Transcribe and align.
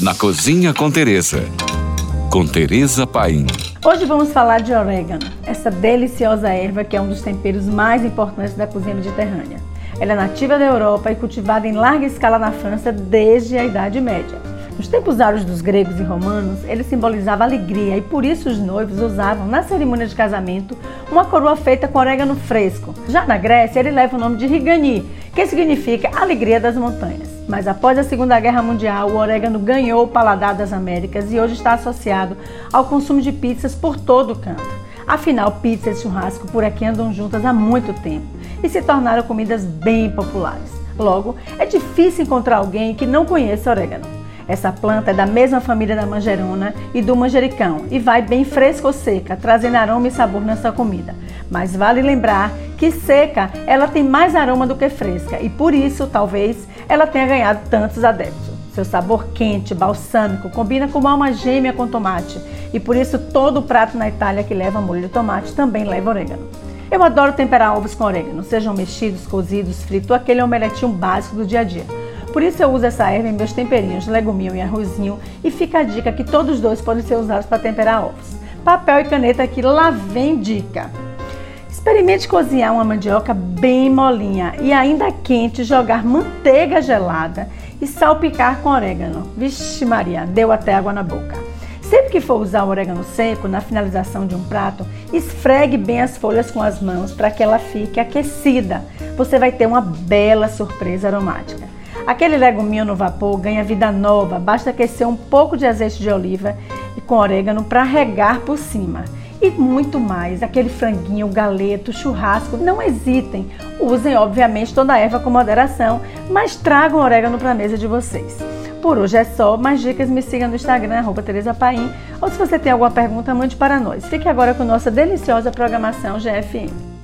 Na 0.00 0.14
Cozinha 0.14 0.72
com 0.72 0.88
Teresa. 0.92 1.42
Com 2.30 2.46
Teresa 2.46 3.04
Paim. 3.04 3.46
Hoje 3.84 4.04
vamos 4.04 4.30
falar 4.30 4.60
de 4.60 4.72
orégano, 4.72 5.26
essa 5.44 5.72
deliciosa 5.72 6.50
erva 6.50 6.84
que 6.84 6.96
é 6.96 7.00
um 7.00 7.08
dos 7.08 7.20
temperos 7.20 7.66
mais 7.66 8.04
importantes 8.04 8.54
da 8.54 8.64
cozinha 8.64 8.94
mediterrânea. 8.94 9.58
Ela 9.98 10.12
é 10.12 10.14
nativa 10.14 10.56
da 10.56 10.66
Europa 10.66 11.10
e 11.10 11.16
cultivada 11.16 11.66
em 11.66 11.72
larga 11.72 12.06
escala 12.06 12.38
na 12.38 12.52
França 12.52 12.92
desde 12.92 13.58
a 13.58 13.64
Idade 13.64 14.00
Média. 14.00 14.40
Nos 14.78 14.86
tempos 14.86 15.20
áureos 15.20 15.44
dos 15.44 15.60
gregos 15.60 15.98
e 15.98 16.04
romanos, 16.04 16.62
ele 16.64 16.84
simbolizava 16.84 17.42
alegria 17.42 17.96
e 17.96 18.00
por 18.00 18.24
isso 18.24 18.48
os 18.48 18.58
noivos 18.58 19.00
usavam 19.00 19.48
na 19.48 19.64
cerimônia 19.64 20.06
de 20.06 20.14
casamento 20.14 20.78
uma 21.10 21.24
coroa 21.24 21.56
feita 21.56 21.88
com 21.88 21.98
orégano 21.98 22.36
fresco. 22.36 22.94
Já 23.08 23.26
na 23.26 23.36
Grécia, 23.36 23.80
ele 23.80 23.90
leva 23.90 24.16
o 24.16 24.20
nome 24.20 24.36
de 24.36 24.46
Rigani, 24.46 25.04
que 25.34 25.44
significa 25.48 26.12
alegria 26.14 26.60
das 26.60 26.76
montanhas. 26.76 27.28
Mas 27.48 27.66
após 27.66 27.98
a 27.98 28.04
Segunda 28.04 28.38
Guerra 28.38 28.62
Mundial, 28.62 29.10
o 29.10 29.16
orégano 29.16 29.58
ganhou 29.58 30.04
o 30.04 30.08
paladar 30.08 30.54
das 30.54 30.72
Américas 30.72 31.32
e 31.32 31.40
hoje 31.40 31.54
está 31.54 31.72
associado 31.72 32.36
ao 32.72 32.84
consumo 32.84 33.20
de 33.20 33.32
pizzas 33.32 33.74
por 33.74 33.98
todo 33.98 34.34
o 34.34 34.38
canto. 34.38 34.62
Afinal, 35.08 35.58
pizza 35.60 35.90
e 35.90 35.96
churrasco 35.96 36.46
por 36.46 36.62
aqui 36.62 36.84
andam 36.84 37.12
juntas 37.12 37.44
há 37.44 37.52
muito 37.52 37.92
tempo 38.00 38.26
e 38.62 38.68
se 38.68 38.80
tornaram 38.80 39.24
comidas 39.24 39.64
bem 39.64 40.08
populares. 40.08 40.70
Logo, 40.96 41.34
é 41.58 41.66
difícil 41.66 42.24
encontrar 42.24 42.58
alguém 42.58 42.94
que 42.94 43.06
não 43.06 43.26
conheça 43.26 43.70
orégano. 43.70 44.17
Essa 44.48 44.72
planta 44.72 45.10
é 45.10 45.14
da 45.14 45.26
mesma 45.26 45.60
família 45.60 45.94
da 45.94 46.06
manjerona 46.06 46.74
e 46.94 47.02
do 47.02 47.14
manjericão 47.14 47.84
e 47.90 47.98
vai 47.98 48.22
bem 48.22 48.46
fresca 48.46 48.86
ou 48.86 48.94
seca, 48.94 49.36
trazendo 49.36 49.76
aroma 49.76 50.08
e 50.08 50.10
sabor 50.10 50.40
na 50.40 50.56
sua 50.56 50.72
comida. 50.72 51.14
Mas 51.50 51.76
vale 51.76 52.00
lembrar 52.00 52.50
que 52.78 52.90
seca 52.90 53.50
ela 53.66 53.86
tem 53.86 54.02
mais 54.02 54.34
aroma 54.34 54.66
do 54.66 54.74
que 54.74 54.88
fresca 54.88 55.38
e 55.38 55.50
por 55.50 55.74
isso 55.74 56.06
talvez 56.06 56.66
ela 56.88 57.06
tenha 57.06 57.26
ganhado 57.26 57.60
tantos 57.68 58.02
adeptos. 58.02 58.48
Seu 58.72 58.86
sabor 58.86 59.26
quente, 59.34 59.74
balsâmico, 59.74 60.48
combina 60.48 60.88
com 60.88 60.98
uma 60.98 61.10
alma 61.10 61.32
gêmea 61.32 61.74
com 61.74 61.86
tomate 61.86 62.40
e 62.72 62.80
por 62.80 62.96
isso 62.96 63.18
todo 63.18 63.60
prato 63.60 63.98
na 63.98 64.08
Itália 64.08 64.44
que 64.44 64.54
leva 64.54 64.80
molho 64.80 65.02
de 65.02 65.08
tomate 65.08 65.52
também 65.52 65.84
leva 65.84 66.08
orégano. 66.08 66.48
Eu 66.90 67.02
adoro 67.02 67.34
temperar 67.34 67.76
ovos 67.76 67.94
com 67.94 68.04
orégano, 68.04 68.42
sejam 68.42 68.72
mexidos, 68.72 69.26
cozidos, 69.26 69.82
fritos 69.82 70.10
aquele 70.10 70.40
omeletinho 70.40 70.90
básico 70.90 71.36
do 71.36 71.44
dia 71.44 71.60
a 71.60 71.64
dia. 71.64 71.84
Por 72.32 72.42
isso 72.42 72.62
eu 72.62 72.70
uso 72.70 72.86
essa 72.86 73.10
erva 73.10 73.28
em 73.28 73.32
meus 73.32 73.52
temperinhos, 73.52 74.06
leguminho 74.06 74.54
e 74.54 74.60
arrozinho. 74.60 75.18
E 75.42 75.50
fica 75.50 75.78
a 75.78 75.82
dica 75.82 76.12
que 76.12 76.24
todos 76.24 76.56
os 76.56 76.60
dois 76.60 76.80
podem 76.80 77.02
ser 77.02 77.16
usados 77.16 77.46
para 77.46 77.58
temperar 77.58 78.04
ovos. 78.04 78.36
Papel 78.64 79.00
e 79.00 79.04
caneta 79.04 79.42
aqui, 79.42 79.62
lá 79.62 79.90
vem 79.90 80.38
dica. 80.38 80.90
Experimente 81.70 82.28
cozinhar 82.28 82.74
uma 82.74 82.84
mandioca 82.84 83.32
bem 83.32 83.88
molinha 83.88 84.54
e 84.60 84.72
ainda 84.72 85.10
quente, 85.10 85.64
jogar 85.64 86.04
manteiga 86.04 86.82
gelada 86.82 87.48
e 87.80 87.86
salpicar 87.86 88.58
com 88.58 88.68
orégano. 88.68 89.30
Vixe 89.36 89.84
Maria, 89.84 90.26
deu 90.26 90.52
até 90.52 90.74
água 90.74 90.92
na 90.92 91.02
boca. 91.02 91.36
Sempre 91.80 92.10
que 92.10 92.20
for 92.20 92.42
usar 92.42 92.64
o 92.64 92.68
orégano 92.68 93.02
seco 93.02 93.48
na 93.48 93.62
finalização 93.62 94.26
de 94.26 94.34
um 94.34 94.44
prato, 94.44 94.84
esfregue 95.10 95.78
bem 95.78 96.02
as 96.02 96.18
folhas 96.18 96.50
com 96.50 96.60
as 96.60 96.82
mãos 96.82 97.12
para 97.12 97.30
que 97.30 97.42
ela 97.42 97.58
fique 97.58 97.98
aquecida. 97.98 98.82
Você 99.16 99.38
vai 99.38 99.52
ter 99.52 99.66
uma 99.66 99.80
bela 99.80 100.48
surpresa 100.48 101.08
aromática. 101.08 101.67
Aquele 102.08 102.38
leguminho 102.38 102.86
no 102.86 102.96
vapor 102.96 103.36
ganha 103.36 103.62
vida 103.62 103.92
nova, 103.92 104.38
basta 104.38 104.70
aquecer 104.70 105.06
um 105.06 105.14
pouco 105.14 105.58
de 105.58 105.66
azeite 105.66 106.00
de 106.00 106.08
oliva 106.08 106.56
e 106.96 107.02
com 107.02 107.16
orégano 107.16 107.62
para 107.64 107.82
regar 107.82 108.40
por 108.40 108.56
cima. 108.56 109.04
E 109.42 109.50
muito 109.50 110.00
mais, 110.00 110.42
aquele 110.42 110.70
franguinho, 110.70 111.28
galeto, 111.28 111.92
churrasco, 111.92 112.56
não 112.56 112.80
hesitem. 112.80 113.50
Usem, 113.78 114.16
obviamente, 114.16 114.72
toda 114.72 114.94
a 114.94 114.98
erva 114.98 115.20
com 115.20 115.28
moderação, 115.28 116.00
mas 116.30 116.56
tragam 116.56 116.98
orégano 116.98 117.36
para 117.36 117.50
a 117.50 117.54
mesa 117.54 117.76
de 117.76 117.86
vocês. 117.86 118.38
Por 118.80 118.96
hoje 118.96 119.18
é 119.18 119.24
só, 119.24 119.58
mais 119.58 119.82
dicas 119.82 120.08
me 120.08 120.22
siga 120.22 120.48
no 120.48 120.54
Instagram, 120.54 121.00
arroba 121.00 121.20
Tereza 121.20 121.52
Paim, 121.52 121.92
ou 122.22 122.30
se 122.30 122.38
você 122.38 122.58
tem 122.58 122.72
alguma 122.72 122.90
pergunta, 122.90 123.34
mande 123.34 123.54
para 123.54 123.78
nós. 123.78 124.06
Fique 124.06 124.26
agora 124.26 124.54
com 124.54 124.64
nossa 124.64 124.90
deliciosa 124.90 125.50
programação 125.50 126.18
GFM. 126.18 126.97